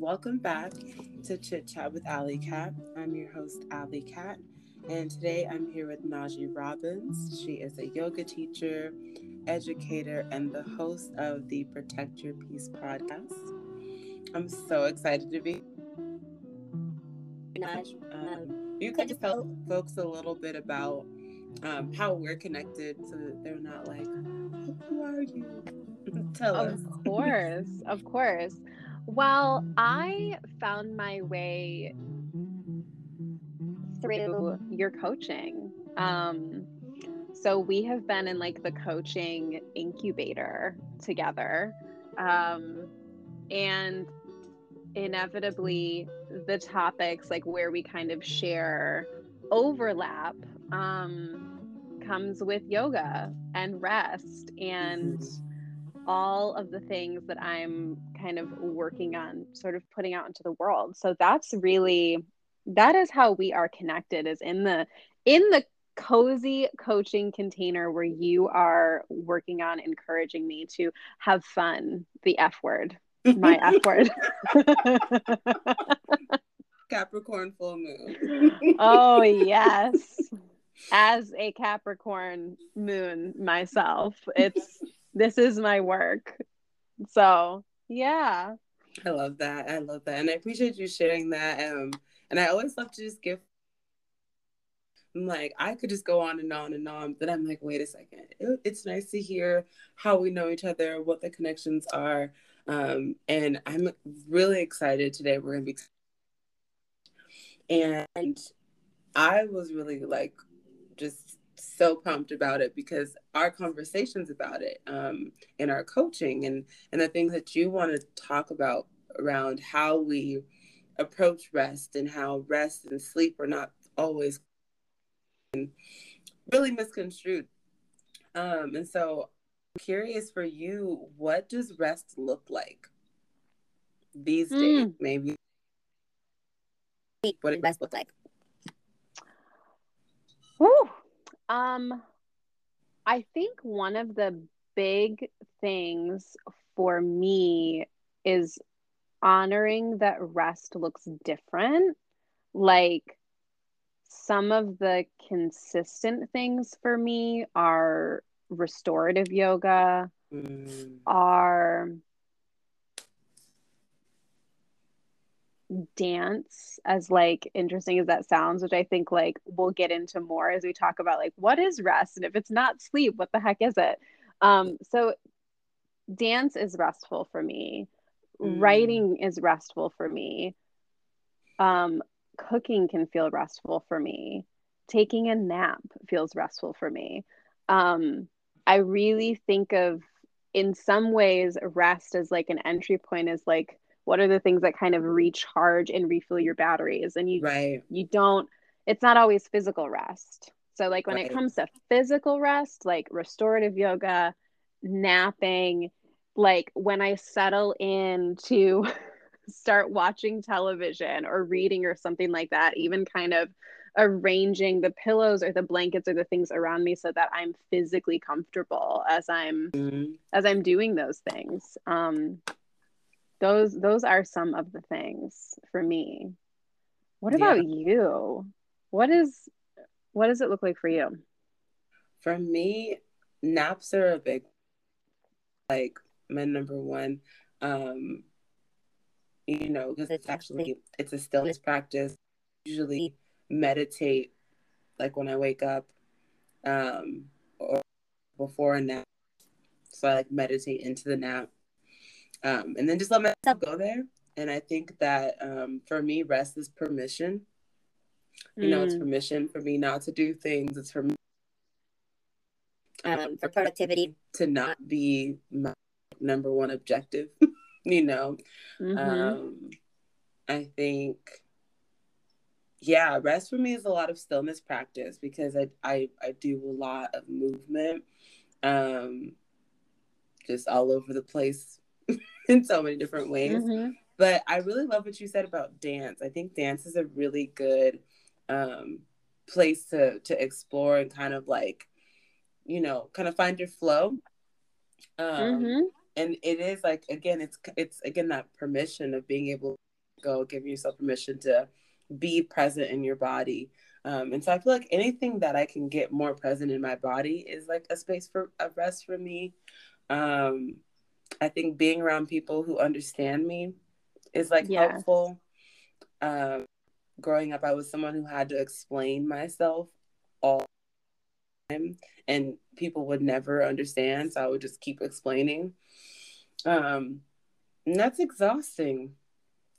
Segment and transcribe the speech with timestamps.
[0.00, 0.72] Welcome back
[1.24, 2.74] to Chit Chat with Alley Cat.
[2.96, 4.38] I'm your host, Alley Cat,
[4.88, 7.40] and today I'm here with Naji Robbins.
[7.40, 8.92] She is a yoga teacher,
[9.46, 13.32] educator, and the host of the Protect Your Peace podcast.
[14.34, 15.62] I'm so excited to be.
[17.58, 21.06] Naj, um, you could just tell folks a little bit about
[21.62, 24.06] um, how we're connected so that they're not like,
[24.88, 25.62] who are you?
[26.34, 26.80] Tell of us.
[26.80, 28.54] Of course, of course.
[29.06, 31.94] Well, I found my way
[34.00, 35.70] through your coaching.
[35.96, 36.66] Um,
[37.32, 41.74] so we have been in like the coaching incubator together.
[42.16, 42.86] Um,
[43.50, 44.06] and
[44.94, 46.08] inevitably,
[46.46, 49.06] the topics like where we kind of share
[49.50, 50.36] overlap
[50.72, 55.22] um, comes with yoga and rest and
[56.06, 60.42] all of the things that I'm kind of working on, sort of putting out into
[60.42, 60.96] the world.
[60.96, 62.24] So that's really
[62.66, 64.86] that is how we are connected is in the
[65.26, 65.62] in the
[65.94, 72.06] cozy coaching container where you are working on encouraging me to have fun.
[72.22, 72.96] The f word.
[73.24, 74.10] My f word.
[76.90, 78.76] Capricorn full moon.
[78.78, 79.98] Oh yes.
[80.92, 84.82] As a capricorn moon myself it's
[85.14, 86.36] this is my work.
[87.10, 88.54] So yeah.
[89.04, 89.68] I love that.
[89.68, 90.20] I love that.
[90.20, 91.72] And i appreciate you sharing that.
[91.72, 91.92] Um
[92.30, 93.38] and i always love to just give
[95.14, 97.80] I'm like i could just go on and on and on but i'm like wait
[97.80, 98.26] a second.
[98.40, 102.32] It, it's nice to hear how we know each other what the connections are.
[102.66, 103.90] Um and i'm
[104.28, 105.38] really excited today.
[105.38, 105.76] We're gonna be
[107.70, 108.38] and
[109.16, 110.34] i was really like
[111.66, 117.00] so pumped about it because our conversations about it um, in our coaching and and
[117.00, 118.86] the things that you want to talk about
[119.18, 120.40] around how we
[120.98, 124.40] approach rest and how rest and sleep are not always
[126.52, 127.46] really misconstrued
[128.34, 129.30] um, and so
[129.74, 132.88] I'm curious for you what does rest look like
[134.14, 134.60] these mm.
[134.60, 135.36] days maybe
[137.40, 138.08] what does rest look like
[140.58, 140.88] Whew.
[141.48, 142.02] Um,
[143.06, 144.42] I think one of the
[144.74, 146.36] big things
[146.74, 147.86] for me
[148.24, 148.58] is
[149.22, 151.96] honoring that rest looks different.
[152.52, 153.18] Like
[154.08, 160.98] some of the consistent things for me are restorative yoga, mm.
[161.06, 161.90] are
[165.96, 170.50] dance as like interesting as that sounds which i think like we'll get into more
[170.50, 173.40] as we talk about like what is rest and if it's not sleep what the
[173.40, 173.98] heck is it?
[174.40, 175.14] Um so
[176.12, 177.88] dance is restful for me.
[178.40, 178.60] Mm.
[178.60, 180.54] writing is restful for me.
[181.58, 182.02] Um
[182.36, 184.44] cooking can feel restful for me.
[184.88, 187.24] Taking a nap feels restful for me.
[187.68, 188.28] Um
[188.66, 190.02] i really think of
[190.54, 194.62] in some ways rest as like an entry point is like what are the things
[194.62, 198.48] that kind of recharge and refill your batteries and you right you don't
[198.86, 201.26] it's not always physical rest so like when right.
[201.26, 204.34] it comes to physical rest like restorative yoga
[204.82, 205.90] napping
[206.36, 208.86] like when i settle in to
[209.48, 213.48] start watching television or reading or something like that even kind of
[213.96, 218.18] arranging the pillows or the blankets or the things around me so that i'm physically
[218.18, 220.12] comfortable as i'm mm-hmm.
[220.32, 222.38] as i'm doing those things um
[223.44, 226.32] those those are some of the things for me.
[227.20, 227.74] What about yeah.
[227.76, 228.46] you?
[228.90, 229.48] What is
[230.12, 231.18] what does it look like for you?
[232.22, 232.98] For me
[233.42, 234.44] naps are a big
[235.68, 235.98] like
[236.30, 237.20] my number one
[237.60, 238.22] um
[239.46, 242.16] you know because it's actually it's a stillness practice.
[242.64, 243.14] Usually
[243.50, 244.32] meditate
[244.98, 245.84] like when i wake up
[246.66, 247.26] um
[247.58, 247.82] or
[248.38, 249.04] before a nap.
[249.90, 251.50] So i like meditate into the nap
[252.42, 254.04] um, and then just let myself go there.
[254.36, 257.42] And I think that um, for me, rest is permission.
[258.56, 258.70] You mm.
[258.70, 259.00] know, it's mm.
[259.00, 260.76] permission for me not to do things.
[260.76, 261.14] It's for me
[263.04, 265.72] um, for productivity to not be my
[266.20, 267.28] number one objective.
[267.84, 268.38] you know,
[268.80, 268.98] mm-hmm.
[268.98, 269.70] um,
[270.48, 271.18] I think,
[272.80, 276.60] yeah, rest for me is a lot of stillness practice because I I, I do
[276.64, 278.04] a lot of movement,
[278.62, 279.32] um,
[280.46, 281.78] just all over the place
[282.48, 283.62] in so many different ways.
[283.62, 283.90] Mm-hmm.
[284.16, 286.20] But I really love what you said about dance.
[286.22, 287.98] I think dance is a really good
[288.48, 289.00] um,
[289.48, 291.88] place to to explore and kind of like,
[292.64, 294.16] you know, kind of find your flow.
[295.18, 295.80] Um, mm-hmm.
[296.16, 300.44] and it is like again it's it's again that permission of being able to go
[300.44, 301.68] give yourself permission to
[302.18, 303.70] be present in your body
[304.04, 306.96] um, and so i feel like anything that i can get more present in my
[306.96, 309.52] body is like a space for a rest for me
[310.10, 310.76] um,
[311.40, 313.72] i think being around people who understand me
[314.32, 314.90] is like yes.
[314.90, 315.40] helpful
[316.20, 316.64] um,
[317.20, 319.88] growing up i was someone who had to explain myself
[320.40, 320.64] all
[321.68, 321.96] the time
[322.28, 325.72] and people would never understand so i would just keep explaining
[326.66, 327.20] um,
[327.86, 329.12] and that's exhausting.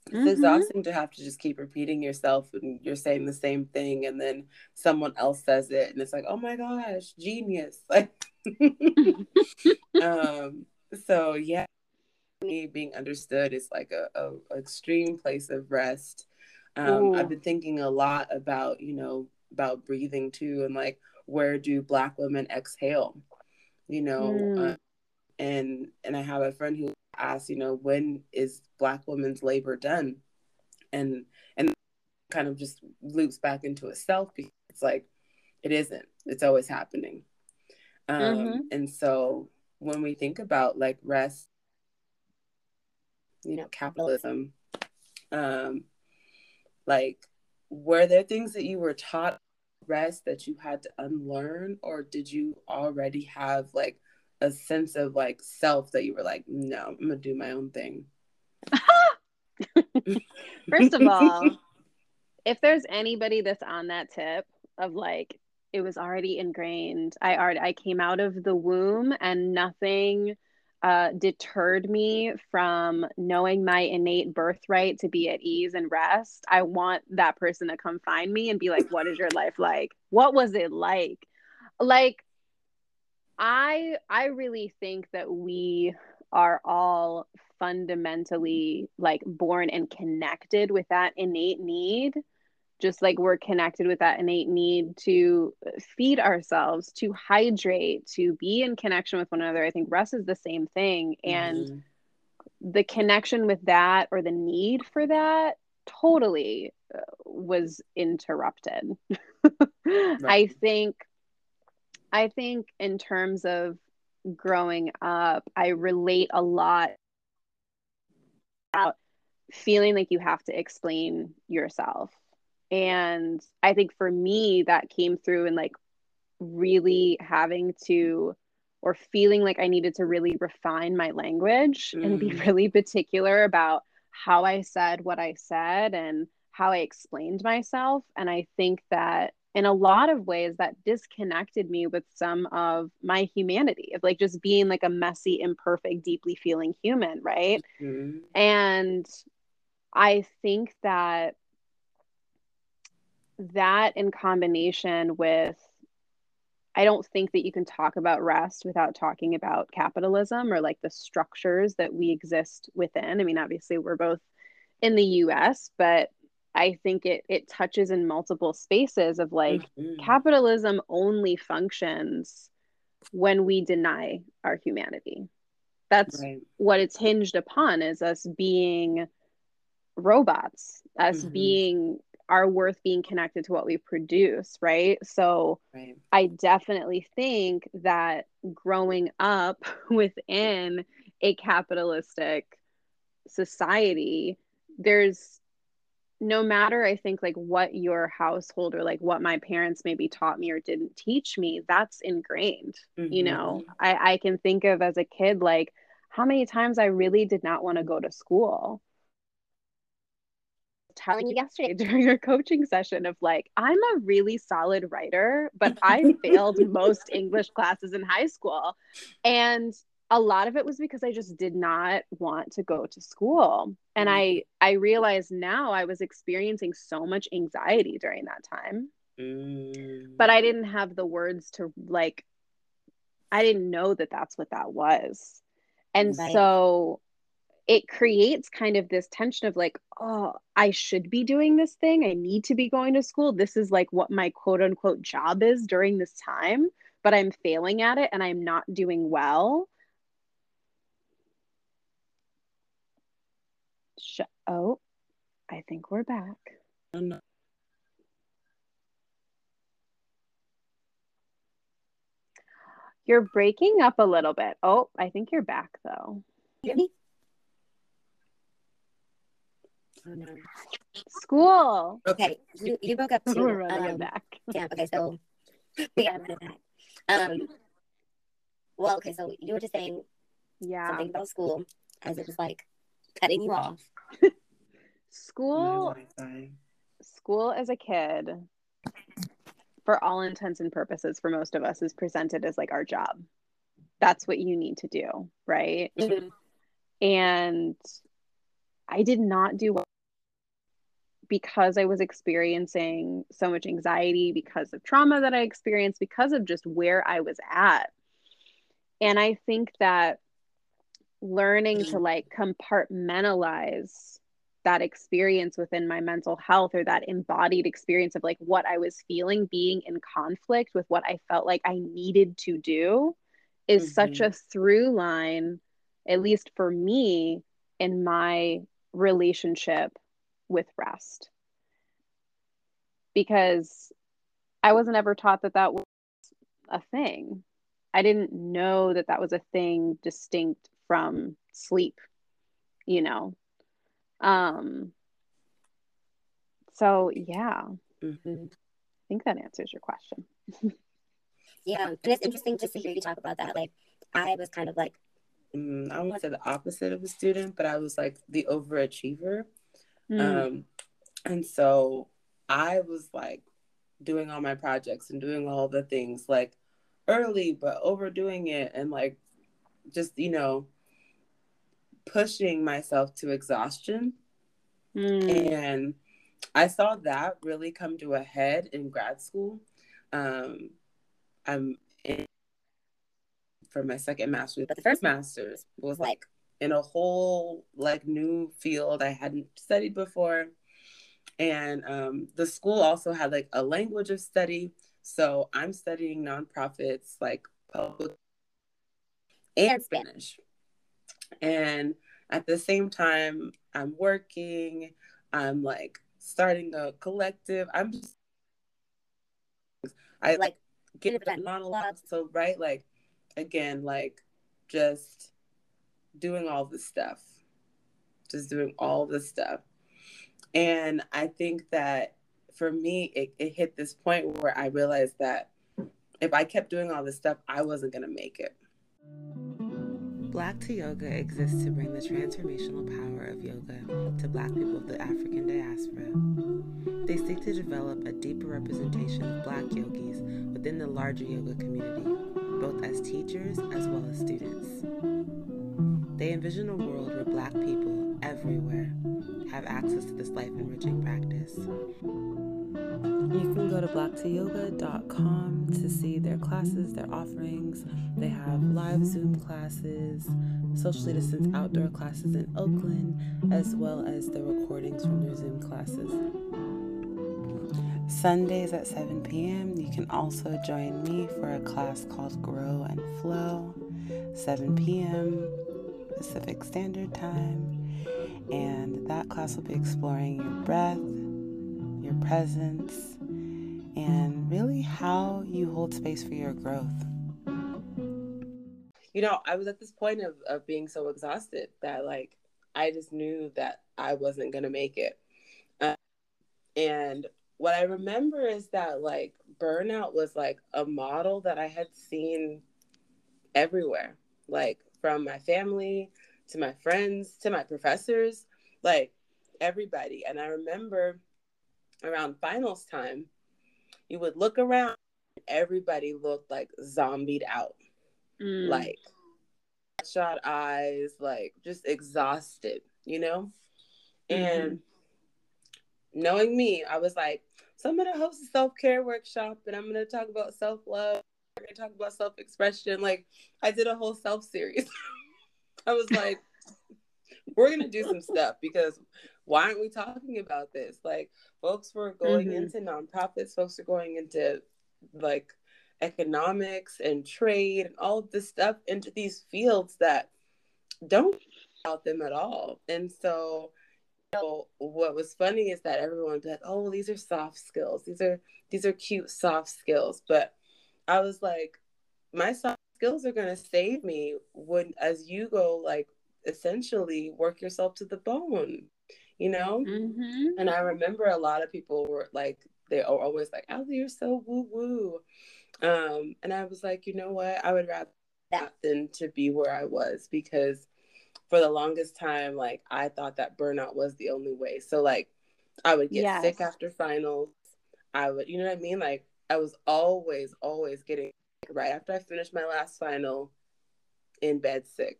[0.06, 0.28] It's mm-hmm.
[0.28, 4.20] exhausting to have to just keep repeating yourself and you're saying the same thing and
[4.20, 4.44] then
[4.74, 7.80] someone else says it and it's like, oh my gosh, genius.
[7.90, 8.12] Like
[10.00, 10.66] um
[11.06, 11.66] so yeah,
[12.40, 16.26] being understood is like a, a extreme place of rest.
[16.76, 21.58] Um, I've been thinking a lot about, you know, about breathing too and like where
[21.58, 23.16] do black women exhale?
[23.88, 24.72] You know, mm.
[24.72, 24.76] uh,
[25.38, 29.76] and and I have a friend who asked, you know, when is Black women's labor
[29.76, 30.16] done,
[30.92, 31.24] and
[31.56, 31.72] and
[32.30, 35.06] kind of just loops back into itself because it's like
[35.62, 36.06] it isn't.
[36.24, 37.22] It's always happening,
[38.08, 38.58] um, mm-hmm.
[38.72, 41.48] and so when we think about like rest,
[43.44, 44.52] you know, capitalism,
[45.32, 45.84] um,
[46.86, 47.18] like
[47.68, 49.40] were there things that you were taught
[49.86, 53.98] rest that you had to unlearn or did you already have like
[54.40, 57.70] a sense of like self that you were like, no, I'm gonna do my own
[57.70, 58.04] thing?
[60.70, 61.58] First of all,
[62.44, 64.46] if there's anybody that's on that tip
[64.78, 65.38] of like
[65.72, 70.36] it was already ingrained, I already I came out of the womb and nothing
[70.82, 76.44] uh, deterred me from knowing my innate birthright to be at ease and rest.
[76.48, 79.58] I want that person to come find me and be like, "What is your life
[79.58, 79.90] like?
[80.10, 81.18] What was it like?"
[81.80, 82.22] Like
[83.38, 85.94] I I really think that we
[86.32, 87.26] are all
[87.58, 92.14] fundamentally like born and connected with that innate need
[92.80, 95.54] just like we're connected with that innate need to
[95.96, 100.24] feed ourselves to hydrate to be in connection with one another i think rest is
[100.24, 102.70] the same thing and mm-hmm.
[102.72, 105.56] the connection with that or the need for that
[105.86, 108.96] totally uh, was interrupted
[109.84, 110.24] right.
[110.24, 110.96] i think
[112.12, 113.76] I think in terms of
[114.34, 116.90] growing up, I relate a lot
[118.72, 118.96] about
[119.52, 122.10] feeling like you have to explain yourself.
[122.70, 125.72] And I think for me, that came through in like
[126.40, 128.34] really having to
[128.82, 132.04] or feeling like I needed to really refine my language mm.
[132.04, 132.46] and be mm.
[132.46, 138.04] really particular about how I said what I said and how I explained myself.
[138.16, 142.90] And I think that in a lot of ways that disconnected me with some of
[143.02, 148.18] my humanity of like just being like a messy imperfect deeply feeling human right mm-hmm.
[148.34, 149.06] and
[149.94, 151.36] i think that
[153.38, 155.56] that in combination with
[156.76, 160.78] I don't think that you can talk about rest without talking about capitalism or like
[160.82, 163.18] the structures that we exist within.
[163.18, 164.20] I mean, obviously, we're both
[164.82, 166.10] in the US, but
[166.54, 170.04] I think it it touches in multiple spaces of like mm-hmm.
[170.04, 172.50] capitalism only functions
[173.10, 175.28] when we deny our humanity.
[175.90, 176.40] That's right.
[176.56, 179.06] what it's hinged upon is us being
[179.96, 181.32] robots, us mm-hmm.
[181.32, 181.98] being
[182.28, 184.98] our worth being connected to what we produce, right?
[185.04, 185.96] So right.
[186.12, 190.84] I definitely think that growing up within
[191.20, 192.58] a capitalistic
[193.28, 194.38] society,
[194.78, 195.40] there's
[196.20, 200.38] no matter i think like what your household or like what my parents maybe taught
[200.38, 203.12] me or didn't teach me that's ingrained mm-hmm.
[203.12, 205.72] you know I, I can think of as a kid like
[206.08, 208.80] how many times i really did not want to go to school
[210.96, 215.78] telling you yesterday during your coaching session of like i'm a really solid writer but
[215.82, 218.76] i failed most english classes in high school
[219.24, 219.74] and
[220.10, 223.74] a lot of it was because I just did not want to go to school.
[223.94, 224.12] And mm.
[224.12, 228.90] I I realized now I was experiencing so much anxiety during that time.
[229.18, 230.16] Mm.
[230.16, 232.24] But I didn't have the words to like
[233.32, 235.42] I didn't know that that's what that was.
[235.92, 236.32] And right.
[236.32, 237.00] so
[237.66, 242.04] it creates kind of this tension of like, oh, I should be doing this thing.
[242.04, 243.32] I need to be going to school.
[243.32, 246.68] This is like what my quote unquote job is during this time,
[247.02, 249.68] but I'm failing at it and I'm not doing well
[253.98, 254.78] Sh- oh,
[255.50, 256.36] I think we're back.
[263.06, 264.56] You're breaking up a little bit.
[264.62, 266.22] Oh, I think you're back though
[266.74, 266.74] me?
[266.74, 266.88] Oh, no.
[271.08, 272.00] School.
[272.06, 273.34] Okay, you, you broke up too.
[273.36, 274.22] We're running um, back.
[274.52, 274.66] Yeah.
[274.72, 275.18] Okay, so
[275.96, 277.30] we gotta run it back.
[277.30, 277.48] Um.
[278.78, 280.02] Well, okay, so you were just saying
[280.60, 280.88] Yeah.
[280.88, 281.64] something about school
[282.02, 282.66] as it was like
[283.20, 283.80] cutting you off.
[285.10, 285.96] School.
[286.18, 286.50] My
[287.00, 288.28] School as a kid,
[289.84, 293.22] for all intents and purposes, for most of us, is presented as like our job.
[293.98, 295.90] That's what you need to do, right?
[295.98, 296.30] Mhm.
[297.00, 297.76] And
[298.88, 299.85] I did not do well
[301.28, 306.44] because I was experiencing so much anxiety because of trauma that I experienced, because of
[306.44, 307.90] just where I was at.
[309.00, 310.20] And I think that
[311.20, 314.18] learning to like compartmentalize
[314.64, 319.02] that experience within my mental health or that embodied experience of like what I was
[319.06, 323.14] feeling being in conflict with what I felt like I needed to do
[323.68, 324.26] is such Mhm.
[324.26, 325.60] a through line,
[326.08, 327.42] at least for me,
[327.78, 329.92] in my relationship
[330.48, 331.30] with rest.
[333.14, 333.92] Because
[334.62, 335.84] I wasn't ever taught that that was
[336.68, 337.42] a thing.
[337.94, 341.98] I didn't know that that was a thing distinct from sleep,
[342.84, 343.34] you know.
[344.20, 344.92] Um
[346.74, 347.62] so yeah,
[348.02, 348.52] Mhm.
[348.52, 350.24] I think that answers your question.
[351.64, 353.56] Yeah, and it's interesting just to hear you talk about that.
[353.56, 353.72] Like,
[354.14, 354.94] I was kind of like,
[355.54, 359.44] Mm, I won't say the opposite of a student, but I was like the overachiever.
[360.10, 360.46] Mm.
[360.46, 360.64] Um,
[361.24, 362.08] and so
[362.48, 363.42] I was like
[364.02, 366.56] doing all my projects and doing all the things like
[367.08, 369.16] early, but overdoing it and like
[369.92, 370.66] just, you know,
[372.04, 374.12] pushing myself to exhaustion.
[374.96, 375.52] Mm.
[375.52, 375.94] And
[376.54, 379.60] I saw that really come to a head in grad school.
[380.12, 380.70] Um,
[381.46, 382.26] I'm in
[383.68, 386.24] for my second master's, but the first master's was like
[386.60, 390.46] in a whole like new field I hadn't studied before.
[391.38, 394.72] And um, the school also had like a language of study.
[395.02, 398.12] So I'm studying nonprofits like public
[399.56, 400.38] and Spanish.
[401.40, 401.94] And
[402.30, 404.94] at the same time, I'm working,
[405.32, 407.68] I'm like starting a collective.
[407.74, 408.14] I'm just,
[410.22, 410.56] I like
[411.00, 411.96] get into that monologue.
[412.06, 412.84] So, right, like,
[413.36, 414.22] again, like
[414.68, 415.32] just
[416.18, 417.20] doing all this stuff,
[418.30, 419.60] just doing all this stuff.
[420.54, 422.14] And I think that
[422.54, 425.50] for me, it, it hit this point where I realized that
[426.20, 428.56] if I kept doing all this stuff, I wasn't going to make it.
[430.36, 433.78] Black to Yoga exists to bring the transformational power of yoga
[434.18, 437.06] to Black people of the African diaspora.
[437.06, 440.20] They seek to develop a deeper representation of Black yogis
[440.52, 442.02] within the larger yoga community,
[442.60, 444.84] both as teachers as well as students.
[446.16, 448.90] They envision a world where Black people everywhere
[449.50, 451.56] have access to this life enriching practice.
[451.58, 457.84] You can go to blacktoyoga.com to see their classes, their offerings.
[458.16, 460.26] They have live Zoom classes,
[460.74, 466.10] socially distanced outdoor classes in Oakland, as well as the recordings from their Zoom classes.
[468.08, 473.02] Sundays at 7 p.m., you can also join me for a class called Grow and
[473.20, 473.74] Flow,
[474.34, 475.46] 7 p.m.
[476.16, 478.04] Pacific Standard Time.
[478.52, 480.98] And that class will be exploring your breath,
[482.02, 483.16] your presence,
[483.96, 486.86] and really how you hold space for your growth.
[489.16, 492.36] you know, I was at this point of, of being so exhausted that like
[492.74, 495.18] I just knew that I wasn't gonna make it.
[495.80, 495.96] Um,
[496.76, 501.88] and what I remember is that like burnout was like a model that I had
[501.94, 502.60] seen
[503.54, 504.16] everywhere,
[504.48, 506.10] like from my family
[506.48, 508.46] to my friends to my professors,
[508.82, 509.12] like
[509.60, 510.24] everybody.
[510.26, 511.20] And I remember
[512.04, 513.26] around finals time,
[514.08, 514.96] you would look around,
[515.48, 517.74] everybody looked like zombied out
[518.40, 518.68] Mm.
[518.68, 518.98] like
[520.04, 523.50] shot eyes, like just exhausted, you know?
[524.28, 524.80] And
[526.14, 527.42] knowing me, I was like,
[527.76, 531.22] so I'm gonna host a self-care workshop and I'm gonna talk about self-love,
[531.56, 533.00] we're gonna talk about self-expression.
[533.00, 533.26] Like
[533.62, 534.88] I did a whole self series.
[535.86, 536.38] I was like,
[537.56, 539.00] we're gonna do some stuff because
[539.44, 540.98] why aren't we talking about this?
[541.04, 541.30] Like
[541.62, 542.56] folks were going Mhm.
[542.56, 544.62] into nonprofits, folks are going into
[545.12, 545.52] like
[546.02, 550.30] economics and trade and all of this stuff into these fields that
[551.06, 551.40] don't
[551.84, 552.80] about them at all.
[552.88, 553.70] And so,
[554.32, 558.04] you know, what was funny is that everyone was like, "Oh, these are soft skills.
[558.04, 560.54] These are these are cute soft skills." But
[561.08, 561.78] I was like,
[562.32, 566.08] my soft skills are gonna save me when as you go like
[566.46, 568.84] essentially work yourself to the bone,
[569.38, 569.84] you know?
[569.86, 570.48] Mm-hmm.
[570.58, 572.58] And I remember a lot of people were like,
[572.90, 575.20] they are always like, oh, you're so woo woo.
[575.82, 577.64] Um, and I was like, you know what?
[577.64, 578.10] I would rather
[578.52, 580.86] that than to be where I was because
[581.48, 584.78] for the longest time, like I thought that burnout was the only way.
[584.80, 585.28] So like
[585.84, 586.42] I would get Yes.
[586.42, 587.50] sick after finals.
[588.14, 588.98] I would, you know what I mean?
[588.98, 591.30] Like I was always, always getting
[591.70, 593.52] right after I finished my last final
[594.42, 595.18] in bed sick.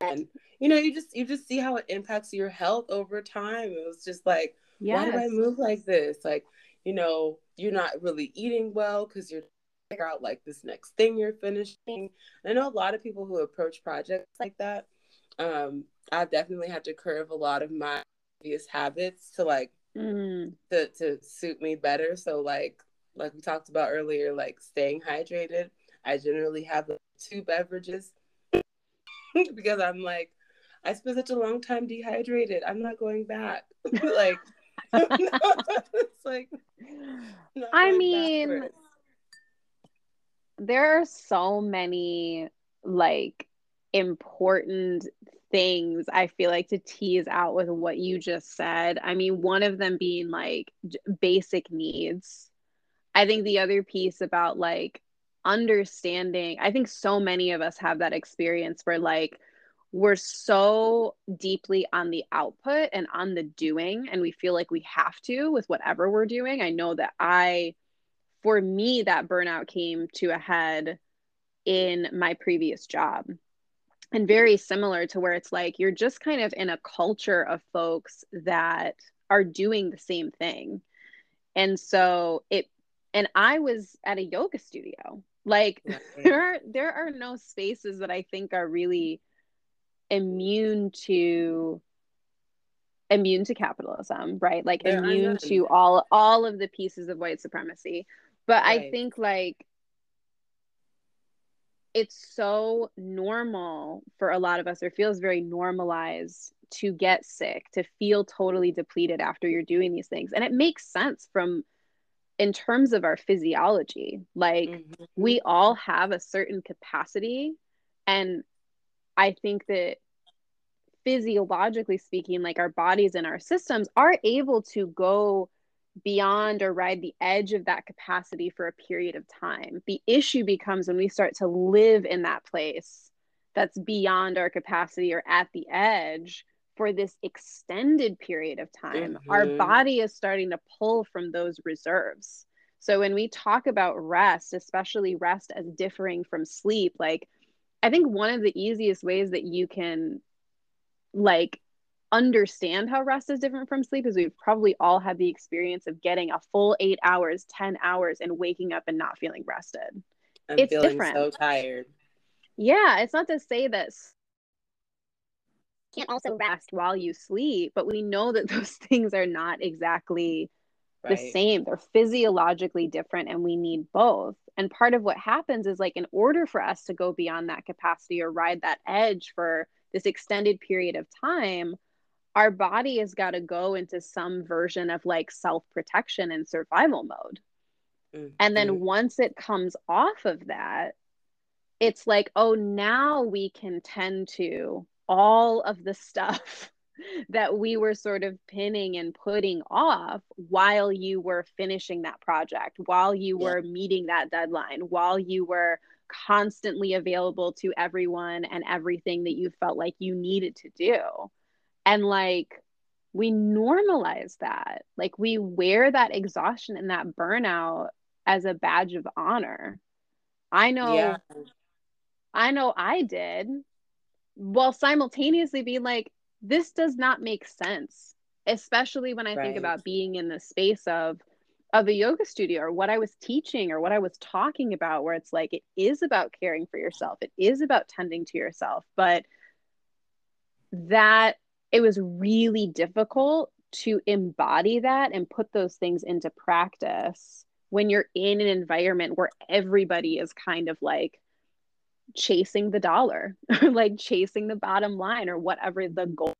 [0.00, 0.26] And
[0.58, 3.70] you know, you just you just see how it impacts your health over time.
[3.70, 4.56] It was just like,
[4.96, 6.18] why do I move like this?
[6.24, 6.44] Like,
[6.84, 9.42] you know, you're not really eating well because you're
[9.90, 12.10] figure out like this next thing you're finishing.
[12.46, 14.86] I know a lot of people who approach projects like that.
[15.38, 18.02] Um, I've definitely had to curve a lot of my
[18.40, 20.54] previous habits to like Mm.
[20.72, 22.16] to to suit me better.
[22.16, 22.82] So like
[23.16, 25.70] like we talked about earlier, like staying hydrated.
[26.04, 28.12] I generally have like, two beverages
[29.54, 30.30] because I'm like,
[30.84, 32.62] I spent such a long time dehydrated.
[32.66, 33.64] I'm not going back.
[34.02, 34.38] like
[34.92, 36.48] it's like
[37.72, 38.74] I mean, backwards.
[40.58, 42.48] there are so many
[42.84, 43.46] like
[43.92, 45.08] important
[45.50, 48.98] things I feel like to tease out with what you just said.
[49.02, 50.72] I mean, one of them being like
[51.20, 52.50] basic needs.
[53.14, 55.00] I think the other piece about like
[55.44, 59.38] understanding, I think so many of us have that experience where like
[59.92, 64.84] we're so deeply on the output and on the doing, and we feel like we
[64.92, 66.60] have to with whatever we're doing.
[66.60, 67.74] I know that I
[68.44, 70.98] for me, that burnout came to a head
[71.64, 73.26] in my previous job.
[74.12, 77.62] And very similar to where it's like you're just kind of in a culture of
[77.72, 78.96] folks that
[79.30, 80.82] are doing the same thing.
[81.56, 82.68] And so it,
[83.14, 85.22] and I was at a yoga studio.
[85.46, 86.00] Like Right.
[86.24, 89.20] there are there are no spaces that I think are really
[90.10, 91.80] immune to
[93.10, 94.66] immune to capitalism, right?
[94.66, 98.06] Like There immune to all all of the pieces of white supremacy.
[98.46, 99.64] But I think like
[101.94, 107.66] it's so normal for a lot of us or feels very normalized to get sick,
[107.72, 110.32] to feel totally depleted after you're doing these things.
[110.32, 111.62] And it makes sense from
[112.38, 114.20] in terms of our physiology.
[114.34, 115.06] Like Mhm.
[115.16, 117.54] we all have a certain capacity
[118.06, 118.44] and
[119.16, 119.96] i think that
[121.04, 125.48] physiologically speaking like our bodies and our systems are able to go
[126.02, 130.44] beyond or ride the edge of that capacity for a period of time the issue
[130.44, 133.10] becomes when we start to live in that place
[133.54, 136.44] that's beyond our capacity or at the edge
[136.76, 139.58] for this extended period of time our Mhm.
[139.58, 142.46] body is starting to pull from those reserves
[142.84, 147.26] so when we talk about rest, especially rest as differing from sleep, like
[147.82, 150.20] I think one of the easiest ways that you can
[151.14, 151.58] like
[152.12, 156.02] understand how rest is different from sleep is we've probably all had the experience of
[156.02, 160.02] getting a full 8 hours, 10 hours and waking up and not feeling rested.
[160.50, 161.16] I'm it's feeling different.
[161.16, 161.86] so tired.
[162.58, 163.88] Yeah, it's not to say that
[165.94, 166.68] Can't also rest.
[166.70, 170.50] while you sleep, but we know that those things are not exactly
[171.08, 171.64] the same.
[171.64, 174.36] They're physiologically different and we need both.
[174.56, 177.66] And part of what happens is like in order for us to go beyond that
[177.66, 181.74] capacity or ride that edge for this extended period of time,
[182.34, 187.40] our body has got to go into some version of like self-protection and survival mode.
[188.14, 188.34] Mm-hmm.
[188.40, 190.92] And then once it comes off of that,
[191.80, 196.70] it's like, oh, now we can tend to all of the stuff
[197.30, 202.78] that we were sort of pinning and putting off while you were finishing that project,
[202.86, 203.54] while you Yeah.
[203.54, 205.80] were meeting that deadline, while you were
[206.26, 210.98] constantly available to everyone and everything that you felt like you needed to do.
[211.86, 212.62] And like,
[213.12, 214.84] we normalize that.
[214.96, 217.88] Like, we wear that exhaustion and that burnout
[218.26, 219.78] as a badge of honor.
[220.50, 221.18] I know Yeah.
[222.32, 223.48] I know I did,
[224.34, 226.10] while simultaneously being like,
[226.42, 228.14] this does not make sense,
[228.46, 231.20] especially when I think about being in the space of
[231.72, 235.02] of a yoga studio or what I was teaching or what I was talking about,
[235.02, 238.84] where it's like it is about caring for yourself, it is about tending to yourself,
[238.94, 239.24] but
[240.70, 241.36] that
[241.72, 248.06] it was really difficult to embody that and put those things into practice when you're
[248.14, 251.18] in an environment where everybody is kind of like
[252.14, 256.34] chasing the dollar or like chasing the bottom line or whatever the goal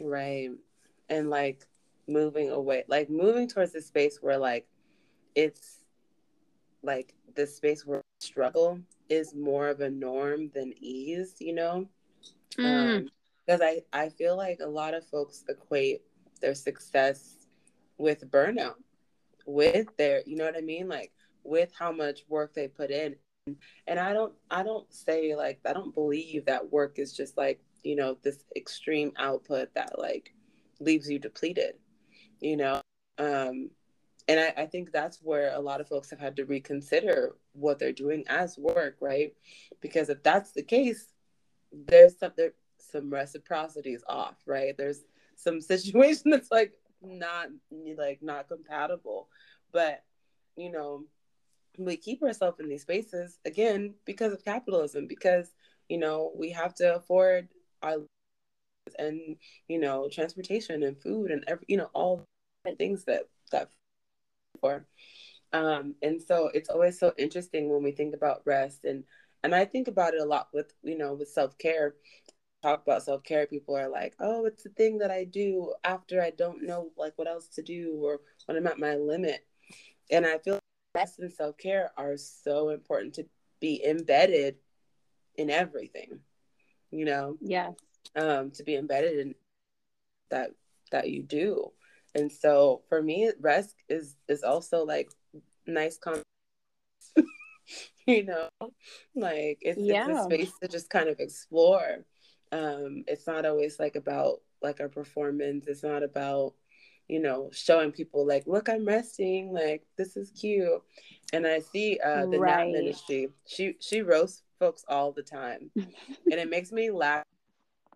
[0.00, 0.50] Right.
[1.08, 1.66] And like
[2.06, 4.66] moving away, like moving towards the space where like
[5.34, 5.84] it's
[6.82, 11.88] like the space where struggle is more of a norm than ease, you know?
[12.58, 12.96] Mm.
[12.96, 13.08] Um,
[13.44, 16.02] because I, I feel like a lot of folks equate
[16.40, 17.46] their success
[17.96, 18.74] with burnout,
[19.46, 20.88] with their, you know what I mean?
[20.88, 21.12] Like
[21.46, 23.16] with how much work they put in.
[23.86, 27.60] And I don't, I don't say like, I don't believe that work is just like,
[27.84, 30.34] you know, this extreme output that like
[30.80, 31.74] leaves you depleted,
[32.40, 32.80] you know?
[33.18, 33.70] Um,
[34.28, 37.78] and I, I think that's where a lot of folks have had to reconsider what
[37.78, 39.32] they're doing as work, right?
[39.80, 41.12] Because if that's the case,
[41.72, 44.76] there's some there, some reciprocity is off, right?
[44.76, 45.02] There's
[45.36, 47.48] some situation that's like not
[47.96, 49.28] like not compatible.
[49.72, 50.02] But
[50.56, 51.04] you know,
[51.84, 55.52] we keep ourselves in these spaces again because of capitalism, because
[55.88, 57.48] you know, we have to afford
[57.82, 57.98] our
[58.98, 59.36] and
[59.68, 62.24] you know, transportation and food and every you know, all
[62.78, 63.70] things that that
[64.60, 64.86] for.
[65.52, 69.04] Um, and so it's always so interesting when we think about rest and
[69.44, 71.94] and I think about it a lot with you know with self care.
[72.62, 73.46] Talk about self care.
[73.46, 77.12] People are like, oh, it's the thing that I do after I don't know like
[77.16, 79.46] what else to do or when I'm at my limit.
[80.10, 80.58] And I feel
[80.96, 83.26] rest and self care are so important to
[83.60, 84.56] be embedded
[85.36, 86.20] in everything.
[86.90, 87.74] You know, Yes.
[88.14, 89.34] um, to be embedded in
[90.30, 90.50] that
[90.92, 91.72] that you do.
[92.14, 95.10] And so for me, rest is is also like
[95.66, 96.22] nice con
[98.06, 98.48] you know
[99.14, 100.06] like it's, Yeah.
[100.06, 102.04] it's a space to just kind of explore
[102.52, 106.54] um it's not always like about like a performance it's not about
[107.08, 110.82] you know showing people like look i'm resting like this is cute
[111.32, 112.58] and i see uh the Right.
[112.58, 117.22] nap ministry she she roasts folks all the time and it makes me laugh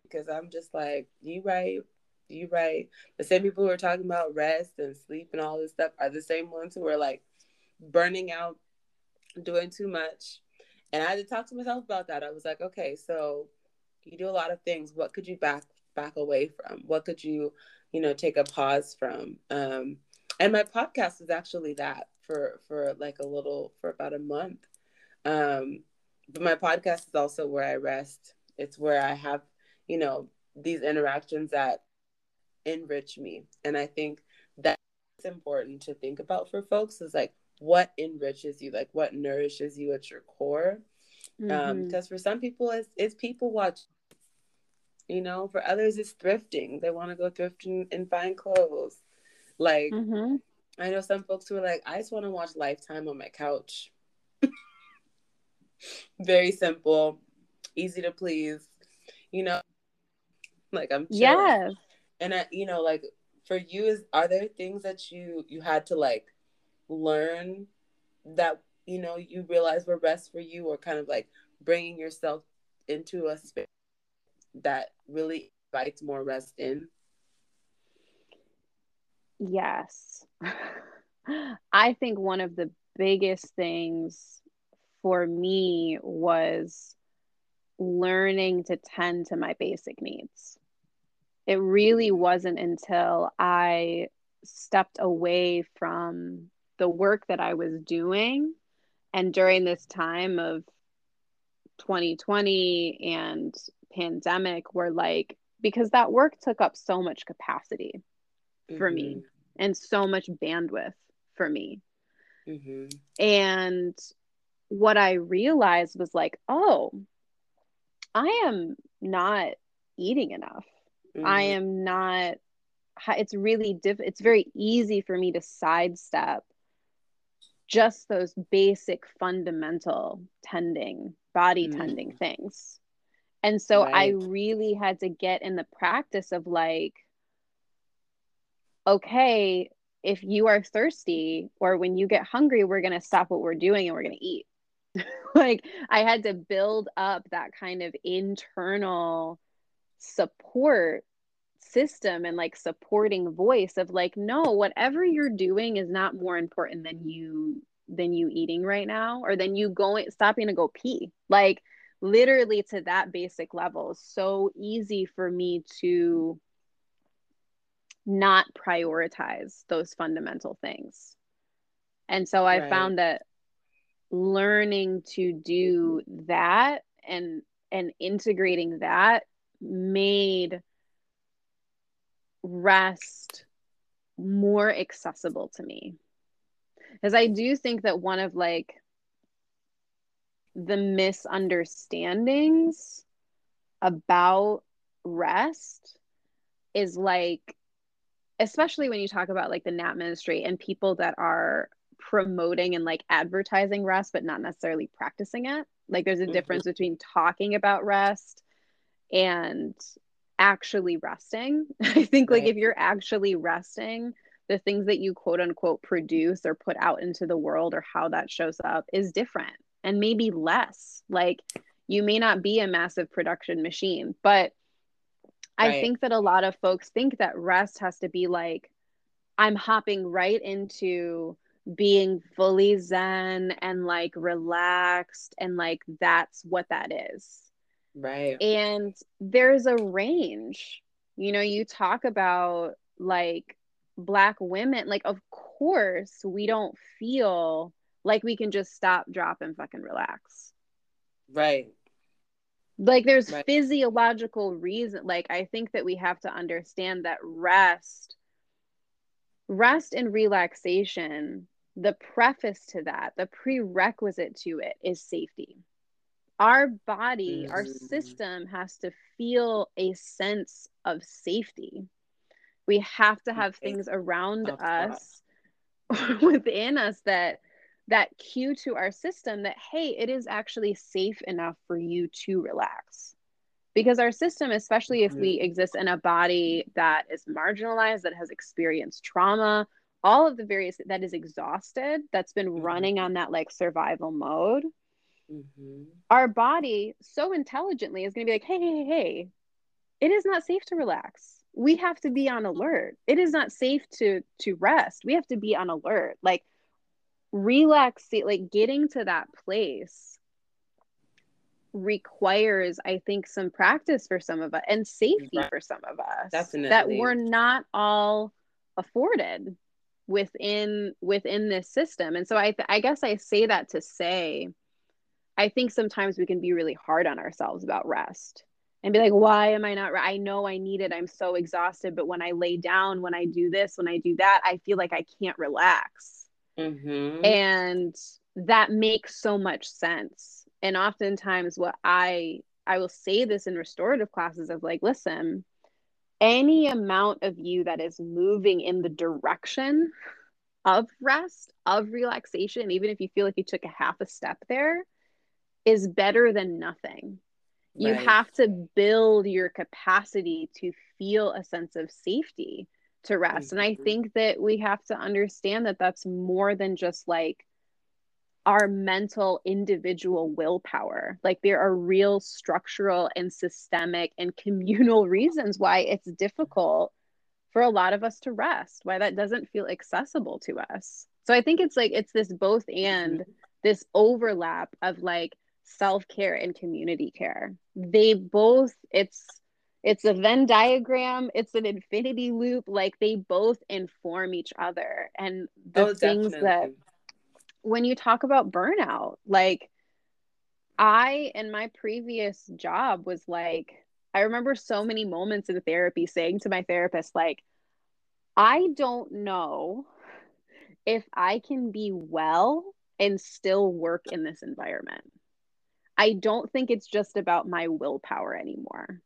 [0.02, 1.80] because i'm just like you right
[2.28, 5.72] you right the same people who are talking about rest and sleep and all this
[5.72, 7.22] stuff are the same ones who are like
[7.80, 8.56] burning out
[9.42, 10.40] doing too much.
[10.92, 12.22] And I had to talk to myself about that.
[12.22, 13.46] I was like, okay, so
[14.04, 14.92] you do a lot of things.
[14.94, 16.82] What could you back back away from?
[16.86, 17.52] What could you,
[17.92, 19.38] you know, take a pause from?
[19.50, 19.98] Um,
[20.38, 24.66] and my podcast is actually that for for like a little for about a month.
[25.24, 25.84] Um,
[26.28, 28.34] but my podcast is also where I rest.
[28.58, 29.42] It's where I have,
[29.88, 31.82] you know, these interactions that
[32.64, 33.44] enrich me.
[33.64, 34.22] And I think
[34.56, 34.78] that's
[35.24, 39.92] important to think about for folks is like what enriches you, like what nourishes you
[39.92, 40.80] at your core.
[41.40, 41.84] Um, Mhm.
[41.86, 43.80] because for some people it's it's people watch.
[45.10, 46.80] You know, for others it's thrifting.
[46.80, 49.02] They want to go thrifting and find clothes.
[49.58, 50.40] Like Mhm.
[50.78, 53.28] I know some folks who are like, I just want to watch Lifetime on my
[53.28, 53.92] couch.
[56.20, 57.20] Very simple,
[57.74, 58.68] easy to please.
[59.32, 59.60] You know,
[60.72, 61.20] like I'm chilling.
[61.20, 61.72] Yes.
[62.20, 63.04] and I, you know like
[63.46, 66.26] for you is are there things that you you had to like
[66.88, 67.66] learn
[68.24, 71.28] that you know you realize were best for you or kind of like
[71.62, 72.42] bringing yourself
[72.88, 73.66] into a space
[74.62, 76.88] that really invites more rest in
[79.40, 80.24] Yes.
[81.72, 84.42] I think one of the biggest things
[85.02, 86.94] for me was
[87.78, 90.58] learning to tend to my basic needs.
[91.46, 94.08] It really wasn't until I
[94.44, 98.54] stepped away from the work that I was doing
[99.12, 100.64] and during this time of
[101.78, 103.54] 2020 and
[103.94, 108.02] pandemic were like because that work took up so much capacity
[108.78, 109.22] for me
[109.56, 110.94] and so much bandwidth
[111.34, 111.80] for me.
[112.46, 112.86] hmm
[113.18, 113.96] And
[114.68, 116.92] what I realized was like, oh,
[118.14, 119.48] I am not
[119.96, 120.64] eating enough.
[121.24, 122.36] I am not,
[123.08, 126.44] it's really diff, it's very easy for me to sidestep
[127.68, 131.76] just those basic fundamental tending, body Mm.
[131.76, 132.80] tending things.
[133.42, 136.94] And so I really had to get in the practice of like,
[138.86, 139.70] okay,
[140.02, 143.54] if you are thirsty or when you get hungry, we're going to stop what we're
[143.54, 144.46] doing and we're going to eat.
[145.34, 149.38] like I had to build up that kind of internal
[149.98, 151.04] support
[151.60, 156.82] system and like supporting voice of like no whatever you're doing is not more important
[156.84, 161.12] than you than you eating right now or than you going stopping to go pee
[161.28, 161.62] like
[162.00, 166.38] literally to that basic level so easy for me to
[168.06, 171.16] not prioritize those fundamental things
[172.08, 172.60] and so i Right.
[172.60, 173.22] found that
[174.10, 179.24] learning to do that and and integrating that
[179.60, 180.60] made
[182.42, 183.44] rest
[184.18, 185.94] more accessible to me
[186.92, 188.79] because i do think that one of like
[190.54, 193.04] the misunderstandings
[193.82, 194.62] about
[195.04, 195.98] rest
[196.74, 197.56] is like
[198.38, 202.84] especially when you talk about like the nap ministry and people that are promoting and
[202.84, 206.28] like advertising rest but not necessarily practicing it like there's a Mhm.
[206.28, 208.42] difference between talking about rest
[209.12, 209.74] and
[210.38, 212.44] actually resting i think like Right.
[212.44, 214.14] if you're actually resting
[214.48, 218.08] the things that you quote unquote produce or put out into the world or how
[218.08, 221.40] that shows up is different and maybe less like
[221.86, 224.52] you may not be a massive production machine but
[225.60, 228.70] I think that a lot of folks think that rest has to be like,
[229.36, 231.36] I'm hopping right into
[231.74, 237.38] being fully zen and like relaxed, and like that's what that is.
[237.94, 238.40] Right.
[238.40, 240.82] And there's a range.
[241.16, 243.56] You know, you talk about like
[243.98, 247.72] Black women, like, of course, we don't feel
[248.04, 250.52] like we can just stop, drop, and fucking relax
[251.32, 251.72] Right.
[252.78, 253.46] like there's Right.
[253.46, 258.16] physiological reason like i think that we have to understand that rest
[259.48, 265.56] rest and relaxation the preface to that the prerequisite to it is safety
[266.38, 267.66] our body our Mhm.
[267.66, 271.86] system has to feel a sense of safety
[272.66, 273.62] we have to have Right.
[273.62, 275.22] things around Of us
[276.22, 277.40] within us that
[277.90, 282.42] that cue to our system that hey it is actually safe enough for you to
[282.42, 283.14] relax.
[283.74, 288.30] Because our system especially if we exist in a body that is marginalized that has
[288.30, 289.66] experienced trauma
[290.02, 292.62] all of the various that is exhausted that's been Mhm.
[292.62, 294.64] running on that like survival mode
[295.28, 299.28] hmm our body so intelligently is going to be like hey hey hey
[300.00, 301.44] it is not safe to relax.
[301.54, 302.96] We have to be on alert.
[303.06, 305.04] It is not safe to to rest.
[305.04, 306.18] We have to be on alert.
[306.22, 306.44] Like
[307.32, 310.18] relax like getting to that place
[311.72, 315.48] requires i think some practice for some of us and safety Right.
[315.48, 316.68] for some of us Definitely.
[316.70, 318.32] that we're not all
[318.76, 319.56] afforded
[320.08, 324.48] within within this system and so i th- i guess i say that to say
[325.38, 328.42] i think sometimes we can be really hard on ourselves about rest
[328.82, 331.94] and be like why am i not i know i need it i'm so exhausted
[331.94, 334.76] but when i lay down when i do this when i do that i feel
[334.76, 337.94] like i can't relax hmm and
[338.36, 340.44] that makes so much sense.
[340.62, 345.44] And oftentimes what i i will say this in restorative classes of like listen
[346.20, 349.90] any amount of you that is moving in the direction
[350.64, 354.38] of rest of relaxation even if you feel like you took a half a step
[354.48, 354.84] there
[355.64, 357.18] is better than nothing.
[357.74, 357.96] You Right.
[357.96, 362.66] have to build your capacity to feel a sense of safety
[363.04, 363.52] to rest.
[363.52, 363.84] And i Mhm.
[363.84, 367.46] think that we have to understand that that's more than just like
[368.46, 371.18] our mental individual willpower.
[371.22, 376.92] Like there are real structural and systemic and communal reasons why it's difficult
[377.52, 381.06] for a lot of us to rest why that doesn't feel accessible to us.
[381.24, 383.24] So i think it's like it's this both and
[383.62, 387.54] this overlap of like self-care and community care.
[387.76, 389.39] They both it's
[389.82, 391.30] it's a venn diagram.
[391.34, 392.64] It's an infinity loop.
[392.66, 395.10] Like they both inform each other.
[395.18, 396.70] And the oh, things that
[397.62, 399.68] when you talk about burnout like
[400.78, 406.40] i in my previous job was like i remember so many moments in therapy saying
[406.40, 407.42] to my therapist like
[408.34, 409.84] i don't know
[410.86, 412.64] if i can be well
[413.00, 415.10] and still work in this environment.
[415.96, 419.00] I don't think it's just about my willpower anymore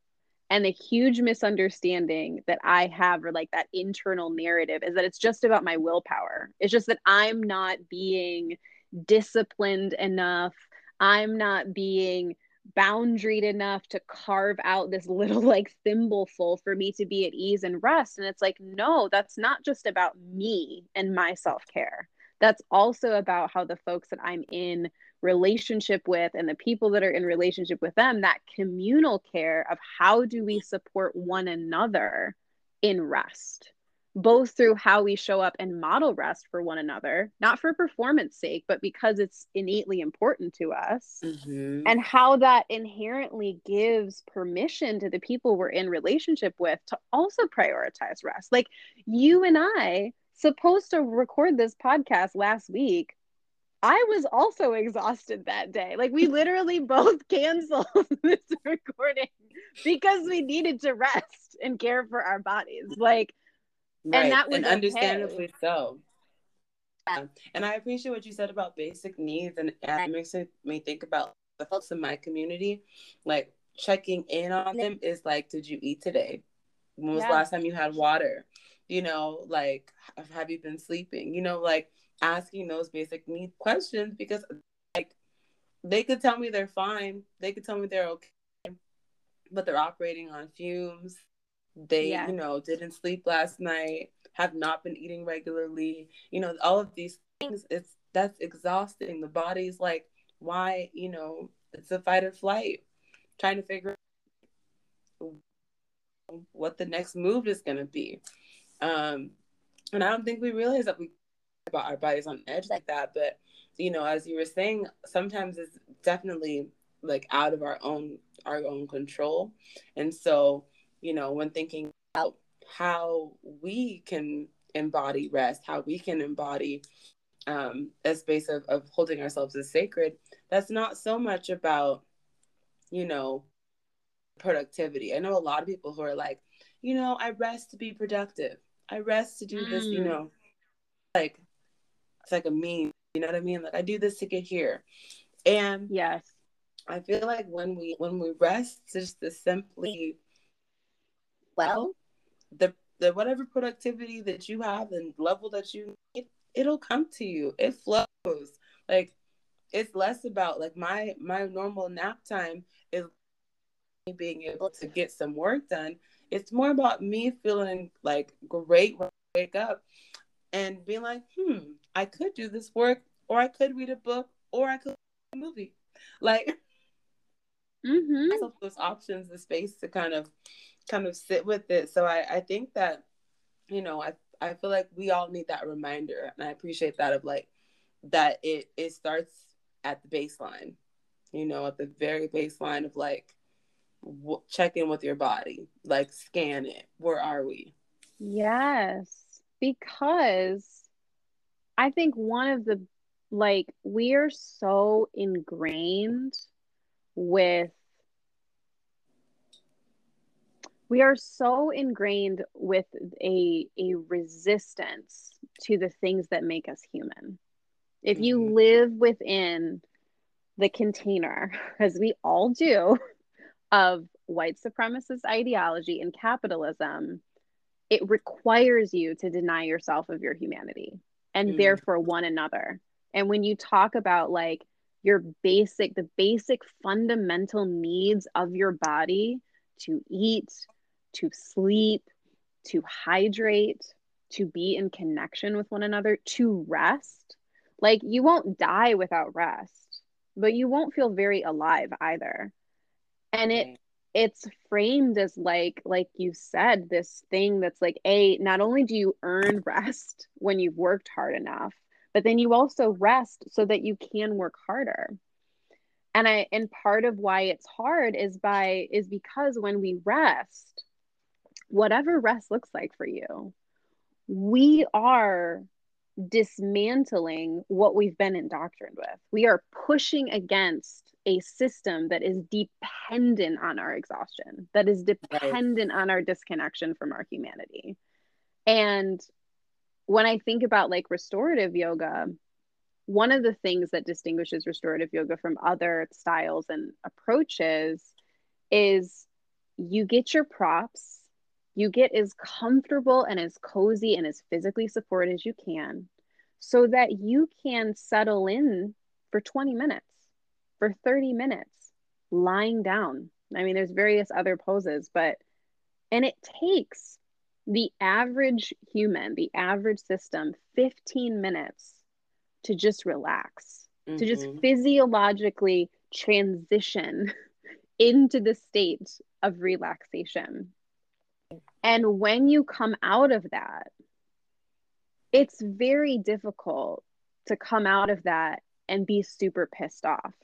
[0.54, 5.18] and the huge misunderstanding that i have or like that internal narrative is that it's
[5.18, 6.48] just about my willpower.
[6.60, 8.56] It's just that i'm not being
[9.04, 10.54] disciplined enough.
[11.00, 12.36] I'm not being
[12.78, 17.64] boundaried enough to carve out this little like thimbleful for me to be at ease
[17.64, 18.18] and rest.
[18.18, 22.08] And it's like no that's not just about me and my self-care.
[22.40, 24.88] That's also about how the folks that i'm in
[25.24, 29.78] relationship with and the people that are in relationship with them that communal care of
[29.98, 32.36] how do we support one another
[32.82, 33.72] in rest
[34.16, 38.36] both through how we show up and model rest for one another not for performance
[38.36, 41.82] sake but because it's innately important to us Mhm.
[41.86, 47.44] and how that inherently gives permission to the people we're in relationship with to also
[47.46, 48.68] prioritize rest like
[49.06, 53.14] you and i supposed to record this podcast last week
[53.84, 55.96] I was also exhausted that day.
[55.96, 57.86] Like we literally both canceled
[58.22, 59.28] this recording
[59.84, 62.86] because we needed to rest and care for our bodies.
[62.96, 63.34] Like
[64.04, 64.30] right.
[64.30, 64.74] that was and okay.
[64.74, 65.98] understandably so.
[67.06, 67.26] Yeah.
[67.52, 71.34] And I appreciate what you said about basic needs, and it makes me think about
[71.58, 72.82] the folks in my community,
[73.26, 76.42] like checking in on them is like, did you eat today?
[76.96, 77.28] When was yeah.
[77.28, 78.46] the last time you had water?
[78.88, 79.92] You know, like,
[80.32, 81.34] have you been sleeping?
[81.34, 81.90] You know, like
[82.24, 84.44] asking those basic need questions because,
[84.96, 85.14] like,
[85.82, 88.28] they could tell me they're fine, they could tell me they're okay,
[89.52, 91.16] but they're operating on fumes.
[91.76, 92.28] They, yeah.
[92.28, 96.08] you know, didn't sleep last night, have not been eating regularly.
[96.30, 97.66] You know, all of these things.
[97.68, 99.20] It's that's exhausting.
[99.20, 100.06] The body's like,
[100.38, 100.90] why?
[100.94, 102.84] You know, it's a fight or flight.
[103.40, 103.96] Trying to figure
[105.20, 105.32] out
[106.52, 108.20] what the next move is going to be.
[108.80, 109.30] Um,
[109.92, 111.10] and I don't think we realize that we
[111.74, 113.12] about our bodies on edge like that.
[113.14, 113.38] But
[113.76, 116.68] you know, as you were saying, sometimes it's definitely
[117.02, 119.52] like out of our own our own control.
[119.96, 120.64] And so,
[121.00, 122.36] you know, when thinking about
[122.76, 123.32] how
[123.62, 126.82] we can embody rest, how we can embody
[127.46, 130.14] um, a space of, of holding ourselves as sacred,
[130.50, 132.02] that's not so much about,
[132.90, 133.44] you know,
[134.38, 135.14] productivity.
[135.14, 136.40] I know a lot of people who are like,
[136.82, 138.56] you know, I rest to be productive.
[138.88, 140.06] I rest to do this, you mm.
[140.06, 140.30] know,
[141.14, 141.38] like
[142.24, 143.62] it's like a meme, you know what I mean?
[143.62, 144.82] Like I do this to get here.
[145.44, 146.22] And yes,
[146.88, 150.16] I feel like when we when we rest just to simply
[151.56, 151.92] well,
[152.56, 157.24] the the whatever productivity that you have and level that you need, it'll come to
[157.24, 157.54] you.
[157.58, 158.06] It flows.
[158.88, 159.12] Like
[159.72, 163.04] it's less about like my my normal nap time is
[164.16, 165.96] being able to get some work done.
[166.30, 169.82] It's more about me feeling like great when I wake up
[170.54, 171.58] and being like, hmm,
[171.94, 174.94] I could do this work, or I could read a book, or I could
[175.32, 175.74] a movie.
[176.20, 176.46] Like
[177.86, 178.28] mm-hmm.
[178.62, 180.30] those options, the space to kind of
[180.88, 181.90] kind of sit with it.
[181.90, 183.02] So I, I think that,
[183.68, 186.32] you know, I I feel like we all need that reminder.
[186.36, 187.48] And I appreciate that of like
[188.04, 189.32] that it it starts
[189.82, 190.74] at the baseline,
[191.32, 193.34] you know, at the very baseline of like
[194.04, 196.86] w- check in with your body, like scan it.
[196.98, 197.74] Where are we?
[198.20, 199.23] Yes,
[199.64, 200.68] because
[201.78, 202.82] I think one of the
[203.30, 206.34] like we are so ingrained
[207.14, 207.70] with
[210.90, 212.84] we are so ingrained with
[213.22, 215.30] a a resistance
[215.62, 217.38] to the things that make us human
[218.02, 218.54] if you mm-hmm.
[218.54, 219.80] live within
[220.58, 222.98] the container as we all do
[223.72, 227.22] of white supremacist ideology and capitalism
[227.90, 230.98] it requires you to deny yourself of your humanity
[231.34, 231.58] and mm.
[231.58, 232.80] there for one another.
[233.12, 234.62] And when you talk about like
[235.02, 239.38] your basic the basic fundamental needs of your body
[239.80, 240.50] to eat
[241.14, 242.02] to sleep
[242.64, 243.82] to hydrate
[244.30, 247.36] to be in connection with one another to rest
[247.80, 249.84] like you won't die without rest
[250.36, 252.52] but you won't feel very alive either.
[253.32, 253.78] And it
[254.14, 258.96] it's framed as like like you said this thing that's like a not only do
[258.96, 261.74] you earn rest when you've worked hard enough
[262.14, 265.10] but then you also rest so that you can work harder.
[266.14, 270.84] And i and part of why it's hard is by is because when we rest
[271.68, 273.52] whatever rest looks like for you
[274.28, 275.64] we are
[276.28, 283.58] dismantling what we've been indoctrined with we are pushing against a system that is dependent
[283.60, 286.00] on our exhaustion that is dependent right.
[286.00, 287.96] on our disconnection from our humanity
[288.66, 289.20] and
[290.06, 292.26] when I think about like restorative yoga,
[293.06, 298.02] one of the things that distinguishes restorative yoga from other styles and approaches
[298.70, 299.26] is
[299.76, 301.20] you get your props,
[301.74, 306.08] you get as comfortable and as cozy and as physically supported as you can
[306.60, 308.94] so that you can settle in
[309.30, 310.06] for 20 minutes,
[310.78, 311.68] for 30 minutes,
[312.30, 313.28] lying down.
[313.54, 315.36] I mean, there's various other poses, but,
[316.10, 317.18] and it takes
[317.66, 321.92] the average human, the average system, 15 minutes
[322.64, 324.16] to just relax, mm-hmm.
[324.16, 324.58] to just mm-hmm.
[324.58, 327.32] physiologically transition
[327.98, 329.10] into the state
[329.42, 330.72] of relaxation.
[331.84, 333.92] And when you come out of that,
[335.32, 337.04] it's very difficult
[337.46, 340.34] to come out of that and be super pissed off.